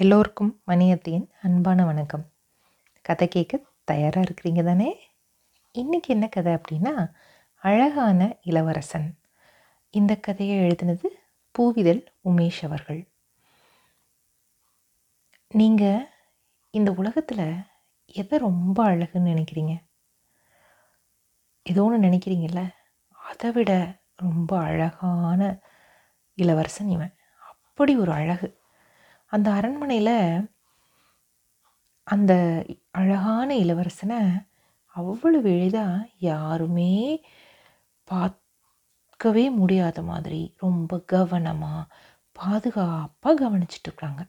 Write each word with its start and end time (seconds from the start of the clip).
எல்லோருக்கும் 0.00 0.62
மணியத்தியின் 0.66 1.30
அன்பான 1.42 1.84
வணக்கம். 1.84 2.30
கதை 3.02 3.28
கேட்க 3.28 3.60
தயாராக 3.84 4.20
இருக்கிறீங்க 4.20 4.64
தானே? 4.64 4.98
இன்றைக்கி 5.74 6.06
என்ன 6.06 6.28
கதை 6.28 6.52
அப்படின்னா 6.52 7.12
அழகான 7.54 8.36
இளவரசன். 8.40 9.18
இந்த 9.90 10.16
கதையை 10.16 10.58
எழுதினது 10.58 11.04
பூவிதழ் 11.58 12.06
உமேஷ் 12.24 12.64
அவர்கள். 12.64 13.08
நீங்கள் 15.48 16.08
இந்த 16.70 16.92
உலகத்தில் 16.92 17.54
எதை 18.06 18.38
ரொம்ப 18.38 18.84
அழகுன்னு 18.84 19.46
நினைக்கிறீங்க? 19.52 19.78
ஏதோ 21.62 21.84
ஒன்று 21.84 22.08
நினைக்கிறீங்கல்ல? 22.08 22.72
அதை 23.10 23.50
விட 23.50 24.00
ரொம்ப 24.16 24.58
அழகான 24.58 25.60
இளவரசன் 26.34 26.88
இவன். 26.88 27.14
அப்படி 27.48 27.96
ஒரு 27.96 28.12
அழகு. 28.12 28.57
அந்த 29.32 29.48
அரண்மனையில் 29.52 30.14
அந்த 32.06 32.32
அழகான 32.90 33.48
இளவரசனை 33.56 34.20
அவ்வளவு 34.96 35.48
எளிதாக 35.56 36.08
யாருமே 36.28 36.92
பார்க்கவே 38.08 39.44
முடியாத 39.60 39.98
மாதிரி 40.02 40.40
ரொம்ப 40.64 41.00
கவனமாக 41.12 41.82
பாதுகாப்பாக 42.38 43.40
கவனிச்சிட்டு 43.42 43.88
இருக்காங்க. 43.90 44.22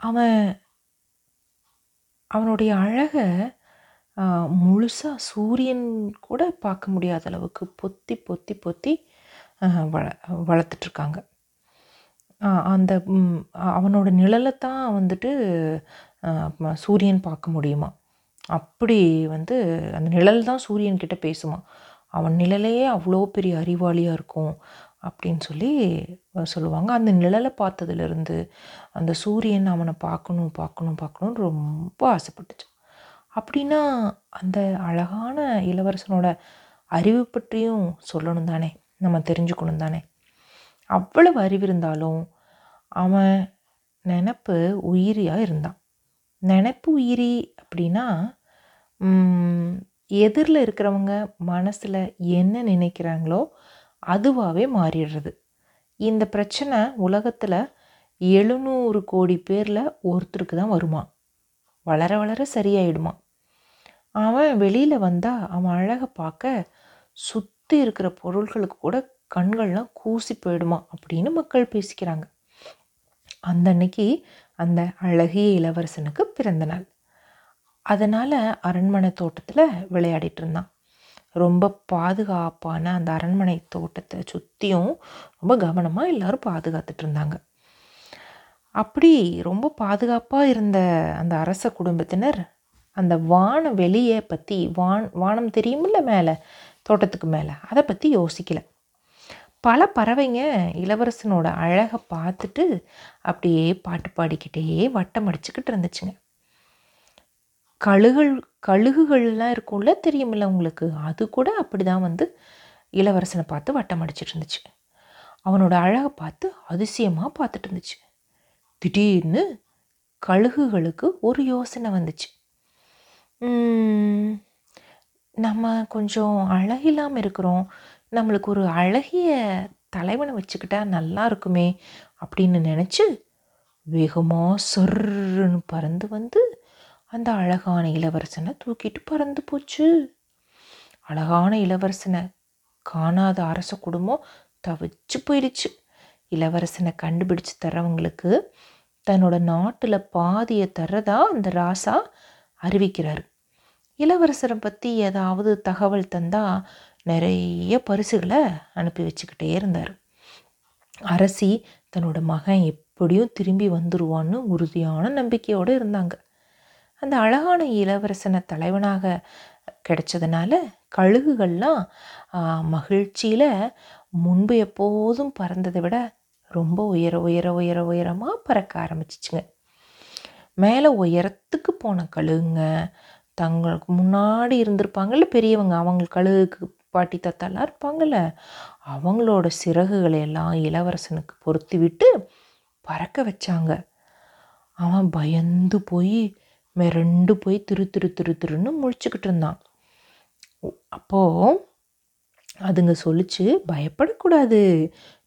அவன் 0.00 0.38
அவனுடைய 2.30 2.70
அழகை 2.76 3.26
முழுசாக 4.62 5.24
சூரியன் 5.30 5.86
கூட 6.20 6.42
பார்க்க 6.64 6.94
முடியாத 6.94 7.24
அளவுக்கு 7.30 7.64
பொத்தி 7.82 8.14
பொத்தி 8.28 8.54
பொத்தி 8.64 8.92
வள 9.90 10.06
வளர்த்துட்ருக்காங்க 10.48 11.18
அந்த 12.72 12.92
அவனோட 13.70 14.08
நிழலை 14.20 14.52
தான் 14.58 14.82
வந்துட்டு 14.98 15.30
சூரியன் 16.84 17.20
பார்க்க 17.28 17.54
முடியுமா? 17.56 17.88
அப்படி 18.58 18.98
வந்து 19.34 19.56
அந்த 19.96 20.08
நிழல் 20.16 20.42
தான் 20.44 20.64
சூரியன் 20.66 21.00
கிட்ட 21.02 21.16
பேசுமா? 21.26 21.58
அவன் 22.18 22.34
நிழலையே 22.42 22.86
அவ்வளோ 22.96 23.20
பெரிய 23.36 23.54
அறிவாளியாக 23.62 24.16
இருக்கும் 24.18 24.54
அப்படின்னு 25.08 25.42
சொல்லி 25.48 25.70
சொல்லுவாங்க. 26.54 26.90
அந்த 26.98 27.10
நிழலை 27.22 27.50
பார்த்ததுலேருந்து 27.62 28.36
அந்த 28.98 29.12
சூரியன் 29.24 29.68
அவனை 29.74 29.94
பார்க்கணும் 30.06 30.52
பார்க்கணும் 30.60 31.00
பார்க்கணும்னு 31.02 31.44
ரொம்ப 31.48 32.02
ஆசைப்பட்டுச்சு. 32.16 32.66
அப்படின்னா 33.38 33.80
அந்த 34.40 34.58
அழகான 34.88 35.38
இளவரசனோட 35.72 36.28
அறிவு 36.90 37.22
பற்றியும் 37.26 37.86
சொல்லணும் 38.12 38.50
தானே? 38.52 38.70
நம்ம 39.04 39.18
தெரிஞ்சுக்கணும் 39.30 39.82
தானே? 39.84 40.00
அவ்வளவு 40.90 41.38
அறிவு 41.46 41.66
இருந்தாலும் 41.68 42.20
அவன் 43.02 43.36
நினப்பு 44.04 44.56
உயிரியாக 44.92 45.44
இருந்தான். 45.46 45.78
நினப்பு 46.42 46.88
உயிரி 46.98 47.32
அப்படின்னா 47.62 48.06
எதிரில் 50.24 50.60
இருக்கிறவங்க 50.64 51.12
மனசில் 51.50 52.00
என்ன 52.38 52.62
நினைக்கிறாங்களோ 52.64 53.40
அதுவாகவே 54.02 54.64
மாறிடுறது. 54.78 55.30
இந்த 56.00 56.24
பிரச்சனை 56.34 56.78
உலகத்தில் 57.06 57.60
எழுநூறு 58.20 59.00
கோடி 59.04 59.36
பேரில் 59.48 59.82
ஒருத்தருக்கு 60.10 60.54
தான் 60.56 60.74
வருமா? 60.76 61.02
வளர 61.86 62.12
வளர 62.22 62.40
சரியாயிடுமா? 62.56 63.12
அவன் 64.24 64.52
வெளியில் 64.64 65.04
வந்தால் 65.06 65.44
அவன் 65.56 65.74
அழகை 65.78 66.08
பார்க்க 66.20 66.52
சுற்றி 67.18 67.76
இருக்கிற 67.84 68.08
பொருள்களுக்கு 68.22 68.78
கூட 68.78 68.96
கண்கள்லாம் 69.34 69.90
கூசி 69.92 70.34
போயிடுமா 70.34 70.78
அப்படின்னு 70.94 71.30
மக்கள் 71.30 71.72
பேசிக்கிறாங்க. 71.74 72.24
அந்த 73.40 73.66
அன்னைக்கு 73.70 74.06
அந்த 74.54 74.80
அழகிய 75.08 75.60
இளவரசனுக்கு 75.60 76.22
பிறந்த 76.38 76.64
நாள். 76.64 76.84
அதனால் 77.86 78.38
அரண்மனை 78.60 79.12
தோட்டத்தில் 79.12 79.64
விளையாடிட்டு 79.94 80.40
இருந்தான். 80.42 80.68
ரொம்ப 81.32 81.70
பாதுகாப்பான 81.92 82.92
அந்த 82.98 83.12
அரண்மனை 83.12 83.56
தோட்டத்தை 83.68 84.18
சுற்றியும் 84.32 84.92
ரொம்ப 85.40 85.54
கவனமாக 85.56 86.12
எல்லோரும் 86.12 86.46
பாதுகாத்துட்டு 86.48 87.02
இருந்தாங்க. 87.04 87.36
அப்படி 88.74 89.12
ரொம்ப 89.48 89.72
பாதுகாப்பாக 89.82 90.48
இருந்த 90.48 90.78
அந்த 91.20 91.34
அரச 91.36 91.72
குடும்பத்தினர் 91.78 92.40
அந்த 92.96 93.14
வான 93.32 93.70
வெளியை 93.80 94.20
பற்றி 94.20 94.58
வான் 94.78 95.06
வானம் 95.12 95.50
தெரியுமில்ல 95.50 95.98
மேலே 96.02 96.34
தோட்டத்துக்கு 96.82 97.28
மேலே 97.36 97.54
அதை 97.70 97.82
பற்றி 97.82 98.06
யோசிக்கலை. 98.16 98.62
பல 99.64 99.86
பறவைங்க 99.94 100.40
இளவரசனோட 100.82 101.48
அழகை 101.64 101.98
பார்த்துட்டு 102.14 102.64
அப்படியே 103.22 103.64
பாட்டு 103.86 104.10
பாடிக்கிட்டே 104.16 104.90
வட்டம் 104.90 105.26
அடிச்சுக்கிட்டு 105.28 105.70
இருந்துச்சுங்க. 105.72 106.12
கழுகுகள் 107.80 108.32
கழுகுகள்லாம் 108.68 109.52
இருக்கும்ல 109.56 109.90
தெரியுமில்ல 110.06 110.44
உங்களுக்கு? 110.44 110.86
அது 111.08 111.22
கூட 111.28 111.48
அப்படி 111.58 111.84
தான் 111.84 112.00
வந்து 112.00 112.24
இளவரசனை 112.92 113.44
பார்த்து 113.46 113.72
வட்டம் 113.72 114.02
அடிச்சிட்டு 114.02 114.32
இருந்துச்சு. 114.34 114.60
அவனோட 115.46 115.74
அழகை 115.86 116.10
பார்த்து 116.16 116.46
அதிசயமாக 116.66 117.30
பார்த்துட்டு 117.38 117.68
இருந்துச்சு. 117.68 117.96
திடீர்னு 118.82 119.44
கழுகுகளுக்கு 120.22 121.06
ஒரு 121.20 121.44
யோசனை 121.44 121.90
வந்துச்சு. 121.90 122.28
நம்ம 125.44 125.72
கொஞ்சம் 125.88 126.36
அழகில்லாமல் 126.50 127.22
இருக்கிறோம். 127.22 127.64
நம்மளுக்கு 128.16 128.48
ஒரு 128.54 128.64
அழகிய 128.80 129.30
தலைவனை 129.88 130.32
வச்சுக்கிட்டா 130.34 130.78
நல்லா 130.96 131.24
இருக்குமே 131.26 131.66
அப்படின்னு 132.22 132.58
நினச்சி 132.70 133.04
வேகமாக 133.86 134.62
சொர்ன்னு 134.70 135.60
பறந்து 135.66 136.06
வந்து 136.08 136.42
அந்த 137.06 137.28
அழகான 137.32 137.84
இளவரசனை 137.88 138.52
தூக்கிட்டு 138.64 139.00
பறந்து 139.04 139.42
போச்சு. 139.42 139.86
அழகான 141.00 141.52
இளவரசனை 141.58 142.22
காணாத 142.86 143.38
அரச 143.44 143.70
குடும்பம் 143.76 144.24
தவிச்சு 144.68 145.16
போயிடுச்சு. 145.30 145.68
இளவரசனை 146.32 146.92
கண்டுபிடிச்சு 147.02 147.54
தர்றவங்களுக்கு 147.64 148.32
தன்னோட 149.06 149.36
நாட்டில் 149.40 150.06
பாதியை 150.08 150.68
தர்றதா 150.78 151.18
அந்த 151.34 151.50
ராசா 151.60 151.96
அறிவிக்கிறாரு. 152.60 153.24
இளவரசரை 154.00 154.56
பற்றி 154.60 154.90
ஏதாவது 155.08 155.50
தகவல் 155.68 156.12
தந்தால் 156.14 156.64
நிறைய 157.10 157.74
பரிசுகளை 157.88 158.40
அனுப்பி 158.74 159.02
வச்சுக்கிட்டே 159.06 159.48
இருந்தார். 159.58 159.92
அரசி 161.14 161.50
தன்னோட 161.92 162.18
மகன் 162.32 162.62
எப்படியும் 162.72 163.34
திரும்பி 163.38 163.66
வந்துடுவான்னு 163.70 164.38
உறுதியான 164.54 165.10
நம்பிக்கையோடு 165.18 165.72
இருந்தாங்க. 165.80 166.14
அந்த 167.02 167.14
அழகான 167.24 167.60
இளவரசனை 167.82 168.40
தலைவனாக 168.52 169.04
கிடைச்சதுனால 169.88 170.52
கழுகுகள்லாம் 170.96 171.82
மகிழ்ச்சியில் 172.74 173.48
முன்பு 174.24 174.54
எப்போதும் 174.66 175.32
பறந்ததை 175.40 175.80
விட 175.84 175.96
ரொம்ப 176.50 176.80
உயர 176.94 177.14
உயர 177.26 177.46
உயர 177.58 177.78
உயரமாக 177.90 178.34
பறக்க 178.48 178.72
ஆரம்பிச்சிச்சுங்க. 178.84 179.40
மேலே 180.58 180.88
உயரத்துக்கு 181.04 181.72
போன 181.82 182.06
கழுகுங்க 182.16 182.62
தங்களுக்கு 183.42 183.88
முன்னாடி 184.00 184.56
இருந்திருப்பாங்கல்ல 184.62 185.26
பெரியவங்க 185.34 185.74
அவங்க 185.76 186.04
கழுகுக்கு 186.16 186.64
பாட்டி 186.94 187.18
தாத்தாலாம் 187.18 187.66
இருப்பாங்கல்ல. 187.66 188.18
அவங்களோட 188.94 189.46
சிறகுகளை 189.62 190.20
எல்லாம் 190.20 190.52
இளவரசனுக்கு 190.68 191.34
பொருத்தி 191.44 191.78
விட்டு 191.78 192.08
பறக்க 192.84 193.22
வச்சாங்க. 193.24 193.72
அவன் 194.78 195.08
பயந்து 195.10 195.78
போய் 195.90 196.20
மிரண்டு 196.76 197.32
போய் 197.42 197.58
திரு 197.64 197.84
திரு 197.90 198.08
திரு 198.18 198.32
திருன்னு 198.42 198.70
முழிச்சுக்கிட்டு 198.82 199.28
இருந்தான். 199.28 199.58
அப்போது 200.98 201.58
அதுங்க 202.68 202.94
சொல்லிச்சு 203.04 203.44
பயப்படக்கூடாது. 203.72 204.60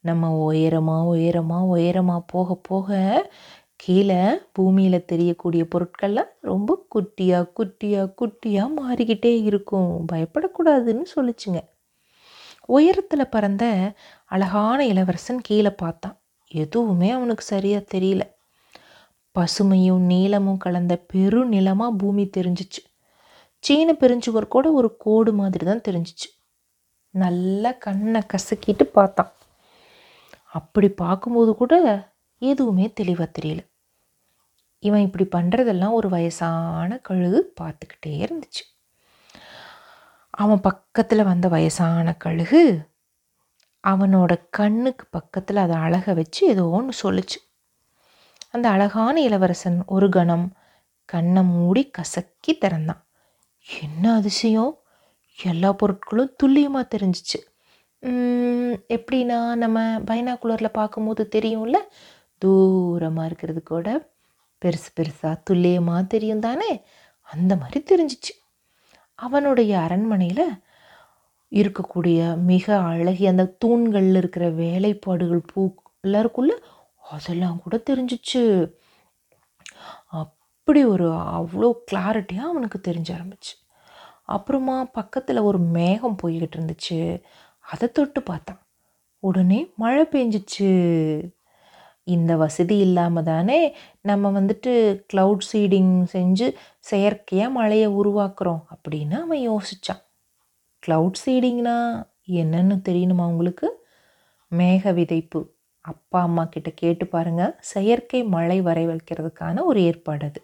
நம்ம 0.08 0.30
உயரமாக 0.46 1.12
உயரமாக 1.14 1.72
உயரமாக 1.76 2.22
போக 2.34 2.56
போக 2.70 2.98
கீழே 3.84 4.42
பூமியில் 4.52 5.06
தெரியக்கூடிய 5.06 5.64
பொருட்கள்லாம் 5.76 6.30
ரொம்ப 6.40 6.86
குட்டியாக 6.96 7.50
குட்டியாக 7.60 8.14
குட்டியாக 8.22 8.76
மாறிக்கிட்டே 8.80 9.42
இருக்கும். 9.44 10.06
பயப்படக்கூடாதுன்னு 10.12 11.06
சொல்லிச்சுங்க. 11.16 11.62
உயரத்தில் 12.66 13.30
பறந்த 13.30 13.94
அழகான 14.26 14.86
இளவரசன் 14.86 15.42
கீழே 15.42 15.72
பார்த்தான். 15.72 16.16
எதுவுமே 16.48 17.12
அவனுக்கு 17.12 17.44
சரியாக 17.44 17.98
தெரியல. 17.98 18.22
பசுமையும் 19.40 20.06
நீளமும் 20.12 20.58
கலந்த 20.58 21.06
பெருநிலமாக 21.14 21.98
பூமி 21.98 22.30
தெரிஞ்சிச்சு. 22.38 22.82
சீன 23.60 23.94
பெருஞ்சுவர் 23.94 24.48
கூட 24.48 24.72
ஒரு 24.72 24.98
கோடு 24.98 25.34
மாதிரி 25.34 25.66
தான் 25.66 25.86
தெரிஞ்சிச்சு. 25.90 26.28
நல்லா 27.10 27.72
கண்ணை 27.72 28.22
கசக்கிட்டு 28.34 28.84
பார்த்தான். 28.84 29.32
அப்படி 30.46 30.90
பார்க்கும்போது 30.90 31.56
கூட 31.56 31.74
எதுவுமே 32.42 32.92
தெளிவாக 32.94 33.32
தெரியல. 33.40 33.62
இவன் 34.84 35.06
இப்படி 35.08 35.26
பண்ணுறதெல்லாம் 35.36 35.92
ஒரு 35.92 36.10
வயசான 36.10 36.98
கழுகு 36.98 37.40
பார்த்துக்கிட்டே 37.62 38.14
இருந்துச்சு. 38.26 38.64
அவன் 40.30 40.62
பக்கத்தில் 40.62 41.24
வந்த 41.24 41.48
வயசான 41.48 42.16
கழுகு 42.18 42.62
அவனோட 43.84 44.32
கண்ணுக்கு 44.50 45.06
பக்கத்தில் 45.10 45.64
அதை 45.66 45.76
அழக 45.76 46.14
வச்சு 46.14 46.42
ஏதோ 46.48 46.64
ஒன்று 46.70 46.94
சொல்லுச்சு. 47.04 47.40
அந்த 48.52 48.66
அழகான 48.70 49.16
இளவரசன் 49.22 49.80
ஒரு 49.86 50.08
கணம் 50.10 50.48
கண்ணை 51.10 51.44
மூடி 51.44 51.84
கசக்கி 51.90 52.52
திறந்தான். 52.58 53.02
என்ன 53.82 54.14
அதிசயம்? 54.16 54.74
எல்லா 55.40 55.70
பொருட்களும் 55.82 56.36
துல்லியமாக 56.36 56.86
தெரிஞ்சிச்சு. 56.96 57.40
எப்படின்னா 58.98 59.40
நம்ம 59.56 59.80
பைனாக்குலரில் 60.10 60.78
பார்க்கும்போது 60.80 61.24
தெரியும்ல? 61.36 61.78
தூரமாக 62.42 63.26
இருக்கிறது 63.26 63.64
கூட. 63.64 63.88
பெருசு 64.64 64.90
பெருசாக 64.96 65.42
துல்லியமாக 65.44 66.04
தெரியும் 66.04 66.40
தானே? 66.40 66.84
அந்த 67.22 67.56
மாதிரி 67.56 67.80
தெரிஞ்சிச்சு. 67.86 68.34
அவனுடைய 69.16 69.80
அரண்மனையில் 69.80 70.62
இருக்கக்கூடிய 71.50 72.38
மிக 72.38 72.78
அழகிய 72.80 73.30
அந்த 73.30 73.46
தூண்களில் 73.46 74.16
இருக்கிற 74.16 74.50
வேலைப்பாடுகள் 74.50 75.42
பூ 75.54 75.74
எல்லாருக்குள்ள 76.08 76.52
அதெல்லாம் 77.12 77.62
கூட 77.64 77.82
தெரிஞ்சிச்சு. 77.90 78.74
அப்படி 80.06 80.86
ஒரு 80.86 81.12
அவ்வளோ 81.12 81.74
கிளாரிட்டியாக 81.92 82.50
அவனுக்கு 82.52 82.82
தெரிஞ்ச 82.88 83.10
ஆரம்பிச்சு. 83.10 83.54
அப்புறமா 84.24 84.84
பக்கத்தில் 84.84 85.38
ஒரு 85.38 85.60
மேகம் 85.60 86.16
போய்கிட்டு 86.24 86.56
இருந்துச்சு. 86.56 87.22
அதை 87.60 87.92
தொட்டு 87.92 88.22
பார்த்தான். 88.24 88.62
உடனே 89.20 89.72
மழை 89.76 90.04
பெஞ்சிச்சு. 90.04 90.70
இந்த 92.08 92.36
வசதி 92.36 92.78
இல்லாமல் 92.78 93.24
தானே 93.24 93.60
நம்ம 94.02 94.32
வந்துட்டு 94.32 94.72
க்ளவுட் 95.14 95.46
சீடிங் 95.52 95.94
செஞ்சு 96.14 96.48
செயற்கையாக 96.80 97.52
மழையை 97.52 97.90
உருவாக்குறோம் 97.90 98.62
அப்படின்னு 98.74 99.18
அவன் 99.22 99.44
யோசித்தான் 99.50 100.02
க்ளவுட் 100.84 101.20
சீடிங்னா 101.26 101.76
என்னன்னு 102.42 102.76
தெரியணுமா 102.90 103.26
உங்களுக்கு? 103.26 103.68
மேக 104.52 104.94
விதைப்பு. 104.94 105.42
அப்பா 105.86 106.22
அம்மா 106.22 106.44
கிட்ட 106.46 106.70
கேட்டு 106.72 107.08
பாருங்க. 107.08 107.44
செயற்கை 107.60 108.24
மழை 108.24 108.62
வரை 108.62 108.88
வைக்கிறதுக்கான 108.88 109.64
ஒரு 109.64 109.82
ஏற்பாடு 109.84 110.26
அது. 110.26 110.42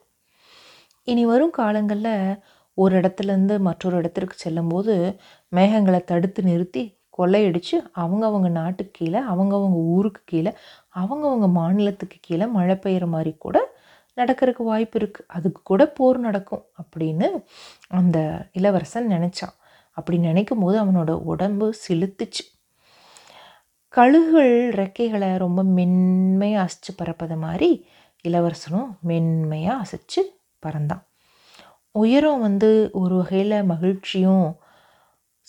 இனி 1.07 1.25
வரும் 1.25 1.50
காலங்களில் 1.50 2.13
ஒரு 2.77 3.00
இடத்துலேருந்து 3.01 3.59
மற்றொரு 3.59 3.97
இடத்திற்கு 3.97 4.35
செல்லும்போது 4.38 4.94
மேகங்களை 5.55 6.03
தடுத்து 6.03 6.44
நிறுத்தி 6.44 6.83
கொள்ளையடித்து 7.17 7.77
அவங்கவங்க 7.95 8.50
நாட்டுக்கு 8.50 8.91
கீழே 8.91 9.19
அவங்கவங்க 9.21 9.77
ஊருக்கு 9.94 10.21
கீழே 10.25 10.51
அவங்கவுங்க 11.01 11.51
மாநிலத்துக்கு 11.51 12.18
கீழே 12.22 12.46
மழை 12.46 12.75
பெய்கிற 12.75 13.07
மாதிரி 13.07 13.36
கூட 13.40 13.57
நடக்கிறதுக்கு 14.16 14.63
வாய்ப்பு 14.63 15.00
இருக்குது 15.00 15.28
அதுக்கு 15.28 15.62
கூட 15.63 15.88
போர் 15.88 16.19
நடக்கும் 16.19 16.66
அப்படின்னு 16.81 17.28
அந்த 17.90 18.18
இளவரசன் 18.51 19.10
நினச்சான். 19.10 19.56
அப்படி 19.92 20.18
நினைக்கும் 20.18 20.60
போது 20.60 20.75
அவனோட 20.84 21.10
உடம்பு 21.10 21.74
செலுத்துச்சு 21.88 22.44
கழுகுகள் 23.94 24.56
ரெக்கைகளை 24.80 25.38
ரொம்ப 25.38 25.63
மென்மையாக 25.63 26.66
அசைச்சு 26.66 26.92
பறப்பது 26.96 27.36
மாதிரி 27.36 27.69
இளவரசனும் 28.28 28.90
மென்மையாக 29.01 29.84
அசைச்சு 29.84 30.22
பறந்தான். 30.66 31.04
உயரம் 31.92 32.42
வந்து 32.42 32.90
ஒரு 32.94 33.16
வகையில் 33.16 33.63
மகிழ்ச்சியும் 33.63 34.57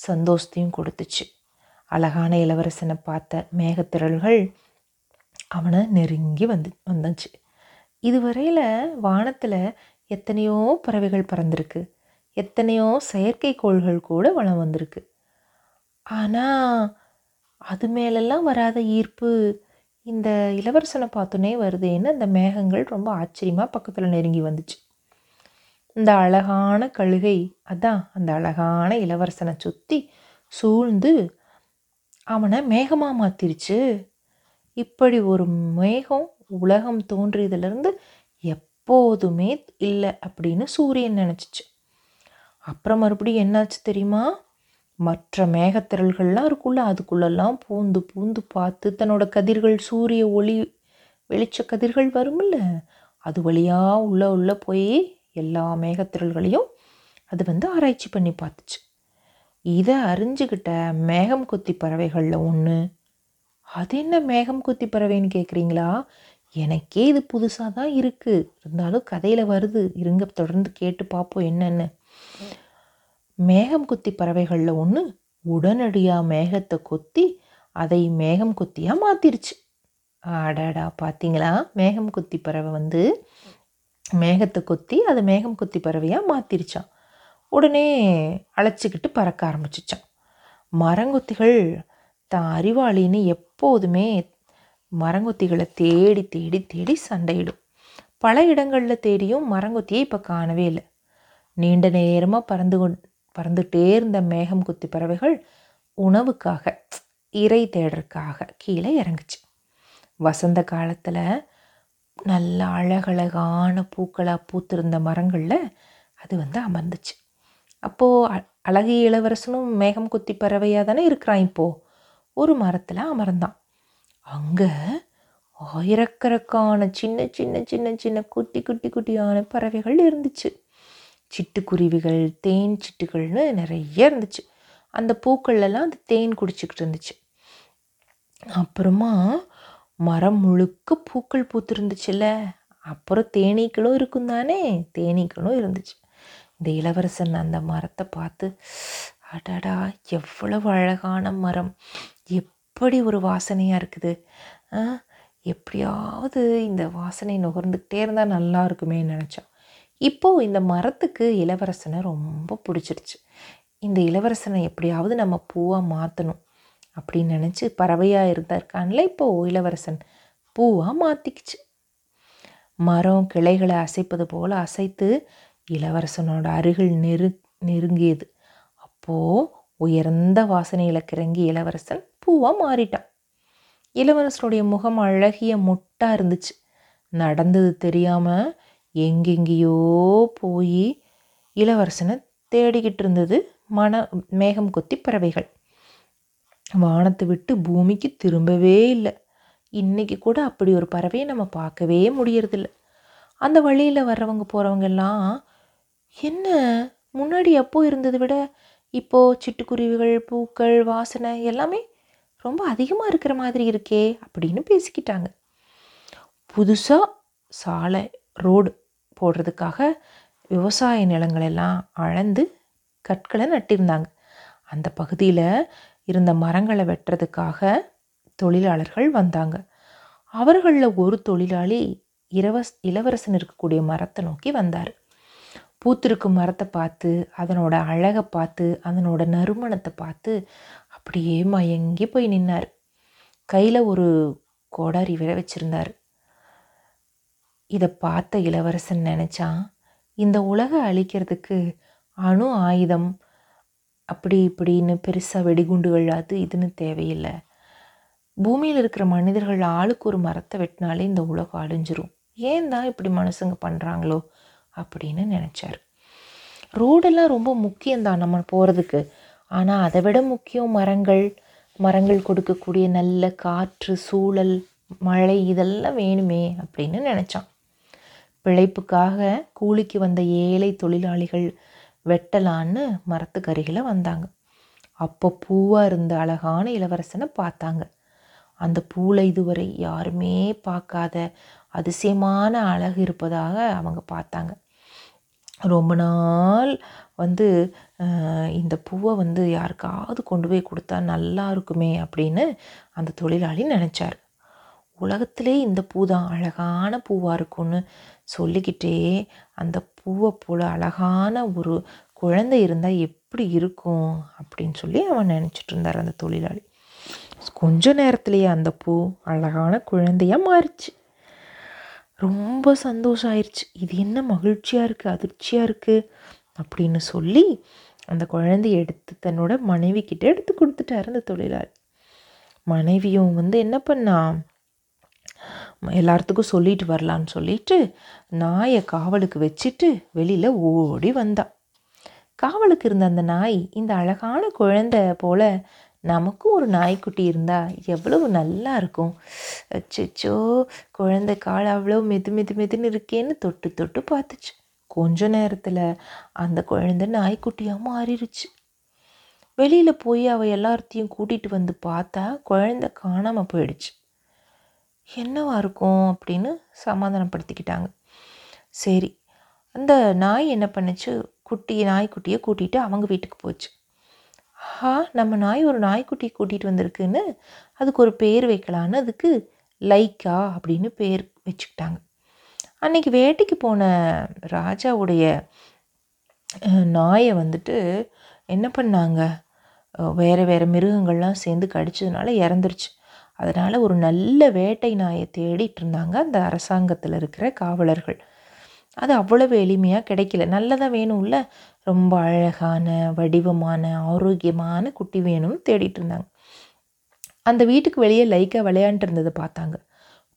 சந்தோஷத்தையும் 0.08 0.74
கொடுத்துச்சு. 0.76 1.24
அழகான 1.84 2.36
இளவரசனை 2.36 2.96
பார்த்த 3.04 3.46
மேகத்திரள்கள் 3.58 4.52
அவனை 5.50 5.80
நெருங்கி 5.88 6.44
வந்து 6.46 6.70
வந்துச்சு. 6.90 7.28
இதுவரையில் 8.02 8.64
வானத்தில் 9.00 9.60
எத்தனையோ 10.10 10.56
பறவைகள் 10.86 11.30
பறந்திருக்கு. 11.32 11.80
எத்தனையோ 12.36 12.88
செயற்கைக்கோள்கள் 13.12 14.00
கூட 14.00 14.26
வளம் 14.32 14.58
வந்திருக்கு. 14.58 15.00
ஆனால் 16.06 16.84
அது 17.60 17.86
மேலெல்லாம் 17.88 18.44
வராத 18.44 18.78
ஈர்ப்பு 18.96 19.30
இந்த 20.06 20.28
இளவரசனை 20.60 21.08
பார்த்தோன்னே 21.16 21.52
வருதேன்னு 21.56 22.08
அந்த 22.08 22.26
மேகங்கள் 22.36 22.84
ரொம்ப 22.84 23.08
ஆச்சரியமாக 23.12 23.68
பக்கத்தில் 23.70 24.14
நெருங்கி 24.14 24.40
வந்துச்சு. 24.42 24.76
இந்த 25.96 26.10
அழகான 26.16 26.82
கழுகை 26.98 27.38
அதான் 27.70 28.00
அந்த 28.12 28.30
அழகான 28.32 28.90
இளவரசனை 28.98 29.54
சுற்றி 29.56 29.98
சூழ்ந்து 30.52 31.12
அவனை 32.26 32.58
மேகமாக 32.72 33.18
மாற்றிருச்சு 33.20 33.78
இப்படி 34.72 35.20
ஒரு 35.20 35.46
மேகம் 35.46 36.30
உலகம் 36.46 37.02
தோன்றியதுலேருந்து 37.12 37.90
எப்போதுமே 38.40 39.64
இல்லை 39.76 40.10
அப்படின்னு 40.26 40.64
சூரியன் 40.64 41.16
நினச்சிச்சு. 41.16 41.64
அப்புறம் 42.58 42.98
மறுபடியும் 42.98 43.52
என்னாச்சு 43.52 43.80
தெரியுமா? 43.82 44.40
மற்ற 44.94 45.46
மேகத்திரள்கள்லாம் 45.46 46.46
இருக்குல்ல 46.48 46.80
அதுக்குள்ளெல்லாம் 46.80 47.58
பூந்து 47.68 48.00
பூந்து 48.14 48.38
பார்த்து 48.48 48.96
தன்னோட 48.98 49.28
கதிர்கள் 49.28 49.78
சூரிய 49.78 50.28
ஒளி 50.28 50.76
வெளிச்ச 51.30 51.66
கதிர்கள் 51.66 52.10
வரும்ல 52.10 52.80
அது 53.18 53.42
வழியாக 53.42 53.96
உள்ளே 53.96 54.26
உள்ளே 54.26 54.54
போய் 54.54 55.18
எல்லா 55.32 55.74
மேகத்திரள்களையும் 55.74 56.68
அது 57.24 57.44
வந்து 57.46 57.68
ஆராய்ச்சி 57.68 58.08
பண்ணி 58.08 58.30
பார்த்துச்சு. 58.30 58.78
இதை 59.62 59.94
அறிஞ்சுக்கிட்ட 59.94 60.92
மேகம் 60.92 61.46
கொத்தி 61.46 61.72
பறவைகளில் 61.74 62.34
ஒன்று 62.34 62.90
அது 63.70 63.98
என்ன 63.98 64.20
மேகம் 64.20 64.60
கொத்தி 64.60 64.86
பறவைன்னு 64.86 65.28
கேட்குறீங்களா 65.34 65.88
எனக்கே 66.56 67.02
இது 67.06 67.20
புதுசாக 67.32 67.70
தான் 67.70 67.90
இருக்குது 68.00 68.46
இருந்தாலும் 68.60 69.04
கதையில் 69.04 69.42
வருது. 69.44 69.82
இருங்க 69.94 70.24
தொடர்ந்து 70.24 70.70
கேட்டு 70.72 71.04
பார்ப்போம் 71.04 71.46
என்னென்னு. 71.46 71.86
மேகம் 73.38 73.84
கொத்தி 73.84 74.10
பறவைகளில் 74.10 74.72
ஒன்று 74.74 75.02
உடனடியாக 75.44 76.22
மேகத்தை 76.22 76.78
கொத்தி 76.82 77.24
அதை 77.76 78.00
மேகம் 78.22 78.54
கொத்தியாக 78.54 79.02
மாற்றிருச்சு 79.02 79.54
அடாடா 80.22 80.86
பார்த்தீங்களா 81.02 81.52
மேகம் 81.74 82.10
கொத்தி 82.10 82.38
பறவை 82.38 82.70
வந்து 82.72 83.02
மேகத்தை 84.20 84.60
கொத்தி 84.62 84.96
அதை 85.02 85.22
மேகம் 85.22 85.54
கொத்தி 85.54 85.78
பறவையாக 85.80 86.28
மாற்றிருச்சான் 86.32 86.88
உடனே 87.52 87.86
அழைச்சிக்கிட்டு 88.56 89.08
பறக்க 89.12 89.42
ஆரம்பிச்சிச்சான் 89.46 90.04
மரங்கொத்திகள் 90.72 91.56
தான் 92.30 92.48
அறிவாளின்னு 92.56 93.20
எப்போதுமே 93.60 94.30
மரங்கொத்திகளை 95.00 95.72
தேடி 95.74 96.28
தேடி 96.28 96.66
தேடி 96.66 96.94
சண்டையிடும். 96.94 97.58
பல 98.18 98.44
இடங்களில் 98.44 98.98
தேடியும் 98.98 99.52
மரங்கொத்தியை 99.52 99.92
இப்போ 99.92 100.20
காணவே 100.20 100.64
இல்லை. 100.64 100.86
நீண்ட 101.52 101.88
நேரமாக 101.88 102.44
பறந்து 102.44 102.78
கொண் 102.78 103.00
பறந்துட்டே 103.38 103.92
இருந்த 103.94 104.20
மேகம் 104.20 104.62
குத்தி 104.62 104.88
பறவைகள் 104.88 105.46
உணவுக்காக 106.02 106.76
இறை 107.30 107.68
தேடுறதுக்காக 107.68 108.48
கீழே 108.56 109.02
இறங்குச்சு. 109.02 109.38
வசந்த 110.16 110.64
காலத்தில் 110.64 111.42
நல்ல 112.22 112.64
அழகழகான 112.64 113.88
பூக்களாக 113.96 114.44
பூத்திருந்த 114.52 115.00
மரங்களில் 115.00 115.76
அது 116.14 116.36
வந்து 116.36 116.60
அமர்ந்துச்சு. 116.60 117.14
அப்போது 117.78 118.34
அ- 118.34 118.48
அழகிய 118.62 119.10
இளவரசனும் 119.10 119.74
மேகம் 119.74 120.08
குத்தி 120.08 120.34
பறவையாக 120.34 120.84
தானே 120.86 121.04
இருக்கிறான் 121.04 121.38
இப்போது 121.38 121.88
ஒரு 122.40 122.54
மரத்தில் 122.54 123.08
அமர்ந்தான். 123.12 123.56
அங்கே 124.26 124.70
ஆயிரக்கணக்கான 125.60 126.88
சின்ன 126.92 127.28
சின்ன 127.32 127.62
சின்ன 127.66 127.92
சின்ன 127.96 128.18
குட்டி 128.34 128.60
குட்டி 128.62 128.88
குட்டியான 128.88 129.38
பறவைகள் 129.48 129.98
இருந்துச்சு. 130.08 130.48
சிட்டுக்குருவிகள் 131.32 132.22
தேன் 132.40 132.76
சிட்டுகள்னு 132.84 133.44
நிறைய 133.52 134.10
இருந்துச்சு. 134.10 134.42
அந்த 134.94 135.12
பூக்கள்லாம் 135.26 135.86
அந்த 135.86 135.98
தேன் 136.04 136.38
குடிச்சிக்கிட்டு 136.40 136.82
இருந்துச்சு. 136.82 137.14
அப்புறமா 138.52 139.12
மரம் 140.00 140.40
முழுக்க 140.40 140.94
பூக்கள் 140.94 141.50
பூத்துருந்துச்சுல்ல. 141.52 142.26
அப்புறம் 142.84 143.30
தேனீக்களும் 143.36 143.94
இருக்கும் 143.94 144.26
தானே 144.26 144.60
தேனீக்களும் 144.98 145.58
இருந்துச்சு. 145.60 145.94
இந்த 146.58 146.70
இளவரசன் 146.80 147.34
அந்த 147.34 147.58
மரத்தை 147.60 148.06
பார்த்து 148.10 148.46
அடடா 149.32 149.90
எவ்வளவு 150.08 150.70
அழகான 150.70 151.32
மரம். 151.32 151.76
எப்படி 152.28 153.02
ஒரு 153.02 153.18
வாசனையாக 153.20 153.80
இருக்குது. 153.82 154.12
ஆ, 154.72 155.04
எப்படியாவது 155.42 156.64
இந்த 156.64 156.88
வாசனை 156.88 157.38
நுகர்ந்துக்கிட்டே 157.46 157.94
இருந்தால் 157.94 158.26
நல்லா 158.26 158.64
இருக்குமே 158.64 159.02
நினச்சோம் 159.02 159.48
இப்போது 160.00 160.44
இந்த 160.44 160.60
மரத்துக்கு 160.60 161.24
இளவரசனை 161.36 162.00
ரொம்ப 162.00 162.62
பிடிச்சிருச்சு. 162.68 163.16
இந்த 163.78 164.00
இளவரசனை 164.00 164.62
எப்படியாவது 164.62 165.14
நம்ம 165.14 165.44
பூவாக 165.54 165.84
மாற்றணும் 165.94 166.40
அப்படின்னு 167.00 167.34
நினச்சி 167.36 167.66
பறவையாக 167.66 168.30
இருந்திருக்கான்ல 168.30 169.02
இப்போது 169.02 169.48
இளவரசன். 169.48 169.98
பூவாக 170.58 170.92
மாற்றிக்கிச்சு 171.04 171.58
மரம் 172.78 173.26
கிளைகளை 173.26 173.76
அசைப்பது 173.76 174.26
போல் 174.26 174.50
அசைத்து 174.50 175.28
இளவரசனோட 175.72 176.46
அருகில் 176.46 176.90
நெரு 176.90 177.28
நெருங்கியது. 177.66 178.26
அப்போது 179.02 179.48
உயர்ந்த 179.80 180.40
வாசனையில் 180.44 181.06
கிறங்கி 181.10 181.42
இளவரசன் 181.50 182.02
பூவாக 182.22 182.54
மாறிட்டான். 182.60 183.06
இளவரசனுடைய 183.96 184.62
முகம் 184.64 184.98
அழகிய 184.98 185.52
மொட்டாக 185.58 186.16
இருந்துச்சு. 186.16 186.52
நடந்தது 187.12 187.70
தெரியாமல் 187.76 188.48
எங்கெங்கேயோ 188.94 189.78
போய் 190.40 190.84
இளவரசனை 191.56 192.16
தேடிக்கிட்டு 192.52 193.02
இருந்தது 193.04 193.38
மன 193.70 194.02
மேகம் 194.28 194.70
கொத்தி 194.70 194.96
பறவைகள். 194.96 195.48
வானத்தை 196.78 197.26
விட்டு 197.28 197.52
பூமிக்கு 197.58 198.10
திரும்பவே 198.24 198.78
இல்லை. 198.88 199.14
இன்றைக்கி 199.72 200.18
கூட 200.18 200.38
அப்படி 200.44 200.70
ஒரு 200.74 200.88
பறவையை 200.94 201.24
நம்ம 201.24 201.46
பார்க்கவே 201.58 202.00
முடியறதில்ல. 202.10 202.68
அந்த 203.40 203.58
வழியில் 203.60 204.08
வர்றவங்க 204.10 204.44
போகிறவங்க 204.52 204.86
எல்லாம் 204.92 205.26
என்ன? 206.16 206.46
முன்னாடி 207.18 207.50
எப்போ 207.62 207.78
இருந்ததை 207.86 208.18
விட 208.18 208.34
இப்போது 208.90 209.38
சிட்டுக்குருவிகள் 209.44 210.18
பூக்கள் 210.18 210.84
வாசனை 210.84 211.44
எல்லாமே 211.44 211.86
ரொம்ப 212.36 212.64
அதிகமாக 212.64 213.08
இருக்கிற 213.08 213.34
மாதிரி 213.34 213.70
இருக்கே 213.70 214.18
அப்படின்னு 214.24 214.62
பேசிக்கிட்டாங்க. 214.70 215.26
புதுசாக 216.54 217.04
சாலை 217.46 218.10
ரோடு 218.32 218.88
போடுறதுக்காக 219.20 219.92
விவசாய 220.48 221.06
நிலங்களெல்லாம் 221.06 221.80
அளந்து 221.92 222.58
கற்களை 223.00 223.46
நட்டிருந்தாங்க. 223.46 224.04
அந்த 224.64 224.90
பகுதியில் 224.90 225.68
இருந்த 226.04 226.34
மரங்களை 226.34 226.84
வெட்டுறதுக்காக 226.84 227.90
தொழிலாளர்கள் 228.34 229.10
வந்தாங்க. 229.10 229.68
அவர்களில் 230.26 230.94
ஒரு 230.94 231.22
தொழிலாளி 231.22 232.08
இரவஸ் 232.32 232.72
இளவரசன் 232.80 233.34
இருக்கக்கூடிய 233.34 233.82
மரத்தை 233.82 234.24
நோக்கி 234.24 234.50
வந்தார். 234.50 234.99
பூத்திருக்கும் 235.82 236.36
மரத்தை 236.38 236.66
பார்த்து 236.76 237.10
அதனோட 237.40 237.74
அழகை 237.92 238.22
பார்த்து 238.34 238.66
அதனோட 238.88 239.22
நறுமணத்தை 239.36 239.92
பார்த்து 240.02 240.32
அப்படியே 240.96 241.36
மயங்கி 241.54 242.06
போய் 242.12 242.26
நின்னார். 242.34 242.68
கையில் 243.48 243.80
ஒரு 243.92 244.08
கோடாரி 244.72 245.14
விழ 245.20 245.30
வச்சிருந்தார். 245.38 245.90
இதை 247.70 247.88
பார்த்த 248.04 248.38
இளவரசன் 248.48 249.02
நினச்சான் 249.10 249.60
இந்த 250.18 250.38
உலகை 250.52 250.80
அழிக்கிறதுக்கு 250.90 251.58
அணு 252.18 252.46
ஆயுதம் 252.68 253.08
அப்படி 254.08 254.38
இப்படின்னு 254.50 254.94
பெருசாக 255.06 255.42
வெடிகுண்டுகள் 255.48 256.08
அது 256.18 256.34
இதுன்னு 256.44 256.68
தேவையில்லை. 256.82 257.34
பூமியில் 258.36 258.80
இருக்கிற 258.82 259.04
மனிதர்கள் 259.14 259.62
ஆளுக்கு 259.78 260.04
ஒரு 260.10 260.18
மரத்தை 260.26 260.56
வெட்டினாலே 260.62 261.04
இந்த 261.10 261.22
உலகம் 261.32 261.62
அழிஞ்சிரும். 261.64 262.10
ஏன் 262.52 262.68
தான் 262.74 262.88
இப்படி 262.90 263.10
மனுஷங்க 263.20 263.56
பண்ணுறாங்களோ 263.66 264.18
அப்படின்னு 264.82 265.24
நினச்சார். 265.36 265.78
ரோடெல்லாம் 266.78 267.26
ரொம்ப 267.26 267.54
முக்கியம்தான் 267.56 268.16
நம்ம 268.16 268.42
போகிறதுக்கு 268.52 269.10
ஆனால் 269.46 269.82
அதை 269.82 270.00
விட 270.00 270.22
முக்கியம் 270.22 270.70
மரங்கள் 270.70 271.36
மரங்கள் 271.76 272.26
கொடுக்கக்கூடிய 272.28 272.88
நல்ல 272.88 273.30
காற்று 273.34 273.96
சூழல் 273.96 274.66
மழை 274.98 275.48
இதெல்லாம் 275.48 275.98
வேணுமே 275.98 276.56
அப்படின்னு 276.62 276.98
நினச்சான். 277.10 277.48
பிழைப்புக்காக 278.46 279.46
கூலிக்கு 279.52 279.98
வந்த 279.98 280.22
ஏழை 280.22 280.76
தொழிலாளிகள் 280.82 281.56
வெட்டலான்னு 282.06 283.00
மரத்துக்கருகில் 283.10 283.82
வந்தாங்க. 283.82 284.26
அப்போ 284.92 285.38
பூவாக 285.46 285.86
இருந்த 285.86 286.18
அழகான 286.18 286.70
இளவரசனை 286.70 287.26
பார்த்தாங்க. 287.40 287.82
அந்த 288.54 288.78
பூவில் 288.94 289.22
இதுவரை 289.24 289.78
யாருமே 289.78 290.54
பார்க்காத 290.62 291.32
அதிசயமான 291.68 292.62
அழகு 292.64 293.00
இருப்பதாக 293.00 293.56
அவங்க 293.72 294.00
பார்த்தாங்க. 294.14 294.52
ரொம்ப 295.74 295.94
நாள் 295.94 296.72
வந்து 297.22 297.46
இந்த 298.60 298.74
பூவை 298.88 299.12
வந்து 299.22 299.42
யாருக்காவது 299.50 300.20
கொண்டு 300.30 300.48
போய் 300.48 300.68
கொடுத்தா 300.70 300.98
நல்லா 301.12 301.44
இருக்குமே 301.50 301.90
அப்படின்னு 302.04 302.44
அந்த 302.98 303.14
தொழிலாளி 303.20 303.64
நினச்சார். 303.74 304.16
உலகத்திலே 304.98 305.54
இந்த 305.60 305.80
பூ 305.82 306.00
தான் 306.06 306.26
அழகான 306.34 306.92
பூவாக 307.08 307.36
இருக்கும்னு 307.38 307.78
சொல்லிக்கிட்டே 308.34 308.96
அந்த 309.62 309.78
பூவை 310.00 310.30
போல் 310.44 310.64
அழகான 310.74 311.44
ஒரு 311.58 311.74
குழந்தை 312.22 312.58
இருந்தால் 312.62 313.02
எப்படி 313.08 313.44
இருக்கும் 313.58 314.08
அப்படின்னு 314.40 314.76
சொல்லி 314.82 315.02
அவன் 315.12 315.32
நினச்சிட்டு 315.36 315.72
இருந்தார் 315.74 316.02
அந்த 316.02 316.14
தொழிலாளி. 316.24 316.62
கொஞ்ச 317.60 317.92
நேரத்துலேயே 318.00 318.48
அந்த 318.56 318.70
பூ 318.82 318.94
அழகான 319.32 319.74
குழந்தையாக 319.90 320.46
மாறிச்சு. 320.48 320.90
ரொம்ப 322.20 322.74
சந்தோஷம் 322.86 323.30
ஆயிடுச்சு 323.32 323.64
இது 323.82 323.94
என்ன 323.96 324.18
மகிழ்ச்சியாக 324.32 324.88
இருக்குது 324.88 325.12
அதிர்ச்சியாக 325.14 325.68
இருக்குது 325.68 326.06
அப்படின்னு 326.60 327.00
சொல்லி 327.12 327.44
அந்த 328.06 328.24
குழந்தைய 328.32 328.80
எடுத்து 328.82 329.12
தன்னோட 329.26 329.52
மனைவி 329.70 330.00
கிட்டே 330.02 330.28
எடுத்து 330.28 330.52
கொடுத்துட்டாரு 330.54 331.10
அந்த 331.12 331.22
தொழிலாளி. 331.30 331.70
மனைவியும் 332.66 333.34
வந்து 333.34 333.56
என்ன 333.58 333.76
பண்ணா 333.78 334.16
எல்லாத்துக்கும் 336.00 336.52
சொல்லிட்டு 336.54 336.84
வரலான்னு 336.86 337.28
சொல்லிட்டு 337.36 337.76
நாயை 338.42 338.80
காவலுக்கு 338.84 339.38
வச்சுட்டு 339.46 339.88
வெளியில் 340.18 340.48
ஓடி 340.70 341.10
வந்தா. 341.12 341.44
காவலுக்கு 342.38 342.86
இருந்த 342.88 343.04
அந்த 343.04 343.22
நாய் 343.32 343.58
இந்த 343.80 343.92
அழகான 343.94 344.42
குழந்தை 344.60 345.00
போல் 345.22 345.48
நமக்கும் 346.04 346.52
ஒரு 346.52 346.66
நாய்க்குட்டி 346.66 347.24
இருந்தால் 347.24 347.74
எவ்வளவு 347.84 348.28
நல்லா 348.28 348.76
இருக்கும். 348.76 349.16
அச்சோ 349.74 350.66
குழந்தை 350.90 351.38
கால் 351.38 351.64
அவ்வளோ 351.66 351.98
மெது 352.02 352.30
மெது 352.32 352.54
மெதுன்னு 352.54 352.90
இருக்கேன்னு 352.90 353.34
தொட்டு 353.38 353.74
தொட்டு 353.74 354.00
பார்த்துச்சு. 354.10 354.52
கொஞ்ச 354.86 355.28
நேரத்தில் 355.28 355.84
அந்த 356.32 356.64
குழந்தை 356.64 357.08
நாய்க்குட்டியாக 357.08 357.86
மாறிடுச்சு. 357.90 358.46
வெளியில் 359.54 359.96
போய் 359.96 360.26
அவள் 360.26 360.48
எல்லாத்தையும் 360.48 361.12
கூட்டிகிட்டு 361.18 361.48
வந்து 361.48 361.78
பார்த்தா 361.86 362.42
குழந்தை 362.42 362.92
காணாமல் 362.92 363.50
போயிடுச்சு. 363.52 363.90
என்னவா 365.08 365.56
இருக்கும் 365.58 366.04
அப்படின்னு 366.14 366.50
சமாதானப்படுத்திக்கிட்டாங்க. 366.86 367.88
சரி 368.70 369.18
அந்த 369.72 370.14
நாய் 370.14 370.48
என்ன 370.48 370.66
பண்ணுச்சு? 370.66 371.12
குட்டி 371.42 371.84
நாய்க்குட்டியை 371.84 372.38
கூட்டிகிட்டு 372.46 372.76
அவங்க 372.76 373.06
வீட்டுக்கு 373.06 373.36
போச்சு. 373.40 373.68
ஹா 374.60 374.92
நம்ம 375.12 375.36
நாய் 375.36 375.62
ஒரு 375.64 375.78
நாய்க்குட்டியை 375.78 376.32
கூட்டிகிட்டு 376.32 376.68
வந்திருக்குன்னு 376.68 377.20
அதுக்கு 377.80 378.02
ஒரு 378.02 378.12
பேர் 378.14 378.44
வைக்கலான்னு 378.46 378.96
அதுக்கு 378.96 379.30
லைக்கா 379.82 380.36
அப்படின்னு 380.56 380.88
பேர் 381.00 381.22
வச்சுக்கிட்டாங்க. 381.46 381.96
அன்னைக்கு 382.78 383.10
வேட்டைக்கு 383.10 383.56
போன 383.58 383.82
ராஜாவுடைய 384.52 385.24
நாயை 386.92 387.32
வந்துட்டு 387.34 387.76
என்ன 388.48 388.66
பண்ணாங்க? 388.78 389.20
வேறு 390.14 390.44
வேறு 390.44 390.66
மிருகங்கள்லாம் 390.66 391.42
சேர்ந்து 391.44 391.68
கடிச்சதுனால 391.74 392.34
இறந்துருச்சு. 392.44 392.90
அதனால் 393.38 393.76
ஒரு 393.78 393.94
நல்ல 394.06 394.50
வேட்டை 394.50 394.92
நாயை 394.94 395.26
தேடிட்டு 395.38 395.80
இருந்தாங்க 395.82 396.16
அந்த 396.24 396.38
அரசாங்கத்தில் 396.42 397.12
இருக்கிற 397.12 397.46
காவலர்கள். 397.62 398.18
அது 398.96 399.12
அவ்வளவு 399.14 399.54
எளிமையாக 399.64 400.08
கிடைக்கல. 400.10 400.46
நல்லதாக 400.56 400.96
வேணும்ல? 400.96 401.36
ரொம்ப 401.92 402.14
அழகான 402.28 402.88
வடிவமான 403.18 403.84
ஆரோக்கியமான 404.12 404.92
குட்டி 404.98 405.20
வேணும்னு 405.28 405.58
தேடிட்டு 405.68 405.98
இருந்தாங்க. 406.00 406.26
அந்த 407.50 407.62
வீட்டுக்கு 407.70 407.98
வெளியே 408.06 408.24
லைக்காக 408.34 408.64
விளையாண்டு 408.68 409.04
இருந்ததை 409.06 409.32
பார்த்தாங்க. 409.42 409.76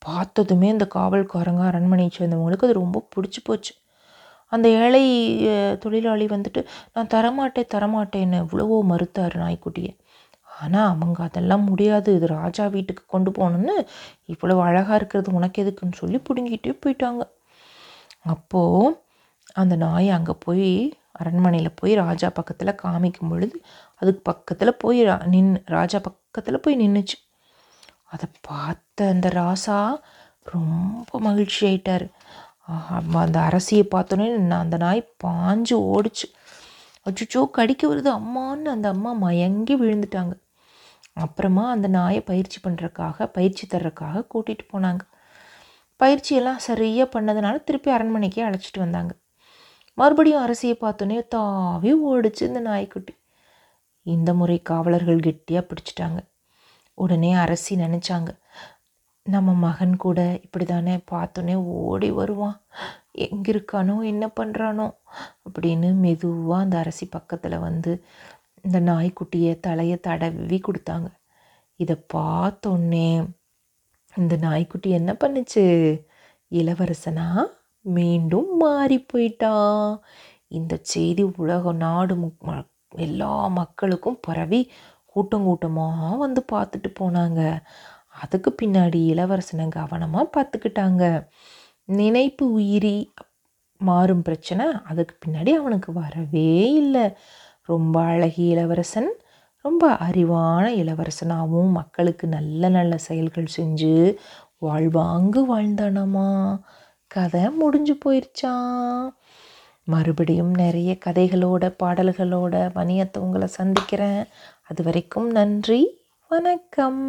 பார்த்ததுமே 0.01 0.67
அந்த 0.75 0.85
காவல்காரங்க 0.95 1.63
அரண்மனை 1.69 2.07
சேர்ந்தவங்களுக்கு 2.17 2.67
அது 2.67 2.81
ரொம்ப 2.83 2.99
பிடிச்சி 3.15 3.41
போச்சு. 3.47 3.73
அந்த 4.51 4.67
ஏழை 4.83 5.03
தொழிலாளி 5.83 6.25
வந்துட்டு 6.33 6.61
நான் 6.95 7.11
தரமாட்டேன் 7.13 7.71
தரமாட்டேன்னு 7.75 8.41
எவ்வளவோ 8.43 8.77
மறுத்தார் 8.91 9.35
நாய்க்குட்டியை. 9.43 9.93
ஆனால் 10.63 10.89
அவங்க 10.93 11.19
அதெல்லாம் 11.27 11.63
முடியாது. 11.69 12.09
இது 12.17 12.27
ராஜா 12.39 12.65
வீட்டுக்கு 12.75 13.03
கொண்டு 13.13 13.29
போகணுன்னு 13.37 13.75
இவ்வளோ 14.33 14.57
அழகாக 14.67 14.97
இருக்கிறது 14.99 15.37
உனக்கு 15.39 15.61
எதுக்குன்னு 15.63 15.99
சொல்லி 16.01 16.19
பிடுங்கிட்டே 16.27 16.73
போயிட்டாங்க. 16.83 17.23
அப்போது 18.33 18.91
அந்த 19.61 19.73
நாய் 19.85 20.09
அங்கே 20.17 20.35
போய் 20.45 20.69
அரண்மனையில் 21.19 21.77
போய் 21.79 21.93
ராஜா 21.95 22.29
பக்கத்தில் 22.29 22.79
காமிக்கும் 22.83 23.31
பொழுது 23.33 23.55
அதுக்கு 24.01 24.21
பக்கத்தில் 24.31 24.79
போய் 24.83 25.01
நின் 25.25 25.53
ராஜா 25.75 25.99
பக்கத்தில் 26.07 26.63
போய் 26.65 26.81
நின்றுச்சு 26.83 27.17
அதை 28.13 28.27
பார்த்த 28.41 29.05
அந்த 29.13 29.27
ராசா 29.39 29.77
ரொம்ப 30.53 31.19
மகிழ்ச்சி 31.19 31.59
ஆயிட்டார். 31.69 32.05
அந்த 33.23 33.37
அரசியை 33.49 33.83
பார்த்தோன்னே 33.93 34.27
அந்த 34.59 34.77
நாய் 34.77 35.01
பாஞ்சு 35.25 35.75
ஓடிச்சு. 35.93 36.27
அச்சுச்சோ 37.05 37.41
கடிக்க 37.57 37.83
வருது. 37.91 38.09
அம்மான்னு 38.19 38.73
அந்த 38.75 38.87
அம்மா 38.89 39.11
மயங்கி 39.25 39.75
விழுந்துட்டாங்க. 39.81 40.33
அப்புறமா 41.25 41.63
அந்த 41.71 41.87
நாயை 41.97 42.21
பயிற்சி 42.21 42.59
பண்ணுறக்காக 42.63 43.25
பயிற்சி 43.37 43.63
தர்றதுக்காக 43.73 44.23
கூட்டிகிட்டு 44.33 44.65
போனாங்க. 44.73 45.03
பயிற்சியெல்லாம் 45.99 46.61
சரியாக 46.69 47.07
பண்ணதுனால 47.15 47.55
திருப்பி 47.63 47.89
அரண்மனைக்கே 47.91 48.43
அழைச்சிட்டு 48.47 48.79
வந்தாங்க. 48.79 49.11
மறுபடியும் 49.97 50.43
அரசியை 50.45 50.75
பார்த்தோன்னே 50.83 51.27
தாவி 51.27 51.91
ஓடிச்சு 52.11 52.43
இந்த 52.49 52.59
நாய்க்குட்டி. 52.59 53.13
இந்த 54.05 54.33
முறை 54.33 54.61
காவலர்கள் 54.61 55.19
கெட்டியாக 55.19 55.67
பிடிச்சிட்டாங்க. 55.69 56.19
உடனே 56.97 57.33
அரசி 57.33 57.73
நினச்சாங்க. 57.75 58.29
நம்ம 59.25 59.53
மகன் 59.53 59.93
கூட 59.97 60.19
இப்படி 60.43 60.65
தானே 60.65 60.95
பார்த்தோன்னே 61.11 61.55
ஓடி 61.55 62.11
வருவான். 62.11 62.57
எங்கே 63.27 63.51
இருக்கானோ 63.53 63.95
என்ன 64.03 64.25
பண்ணுறானோ 64.39 64.87
அப்படின்னு 65.45 65.89
மெதுவாக 65.95 66.63
அந்த 66.63 66.77
அரசி 66.77 67.05
பக்கத்தில் 67.07 67.57
வந்து 67.59 67.91
இந்த 68.63 68.79
நாய்க்குட்டியை 68.79 69.53
தலையை 69.59 69.97
தடவி 69.99 70.61
கொடுத்தாங்க. 70.67 71.07
இதை 71.79 71.95
பார்த்தோன்னே 72.15 73.07
இந்த 74.17 74.35
நாய்க்குட்டி 74.37 74.89
என்ன 74.89 75.11
பண்ணுச்சு? 75.13 75.63
இளவரசனா? 76.51 77.27
மீண்டும் 77.85 78.49
மாறி 78.57 78.97
போயிட்டான் 79.13 79.97
இந்த 80.47 80.73
செய்தி 80.93 81.23
உலக 81.43 81.73
நாடு 81.73 82.15
எல்லா 82.97 83.31
மக்களுக்கும் 83.59 84.19
பரவி 84.21 84.61
கூட்டம் 85.05 85.43
கூட்டமாக 85.43 86.15
வந்து 86.15 86.41
பார்த்துட்டு 86.51 86.89
போனாங்க. 87.01 87.41
அதுக்கு 88.21 88.49
பின்னாடி 88.61 88.99
இளவரசனை 89.13 89.65
கவனமாக 89.69 90.33
பார்த்துக்கிட்டாங்க. 90.35 91.03
நினைப்பு 91.85 92.45
உயிரி 92.51 92.95
மாறும் 93.81 94.21
பிரச்சனை 94.21 94.65
அதுக்கு 94.89 95.15
பின்னாடி 95.25 95.51
அவனுக்கு 95.53 95.93
வரவே 95.93 96.49
இல்லை. 96.81 97.05
ரொம்ப 97.71 97.95
அழகிய 98.03 98.53
இளவரசன் 98.55 99.09
ரொம்ப 99.65 99.83
அறிவான 100.07 100.65
இளவரசனாகவும் 100.81 101.71
மக்களுக்கு 101.71 102.27
நல்ல 102.27 102.69
நல்ல 102.69 102.93
செயல்கள் 102.97 103.53
செஞ்சு 103.57 103.93
வாழ்வாங்கு 104.57 105.41
வாழ்ந்தானாமா. 105.55 106.29
கதை 107.13 107.49
முடிஞ்சு 107.49 107.95
போயிருச்சான் 108.05 109.09
மறுபடியும் 109.85 110.53
நிறைய 110.53 110.97
கதைகளோட 111.05 111.63
பாடல்களோட 111.83 112.55
மணியத்தை 112.73 113.17
உங்களை 113.17 113.47
சந்திக்கிறேன். 113.47 114.23
அது 114.61 114.83
வரைக்கும் 114.83 115.29
நன்றி. 115.31 115.81
வணக்கம். 116.29 117.01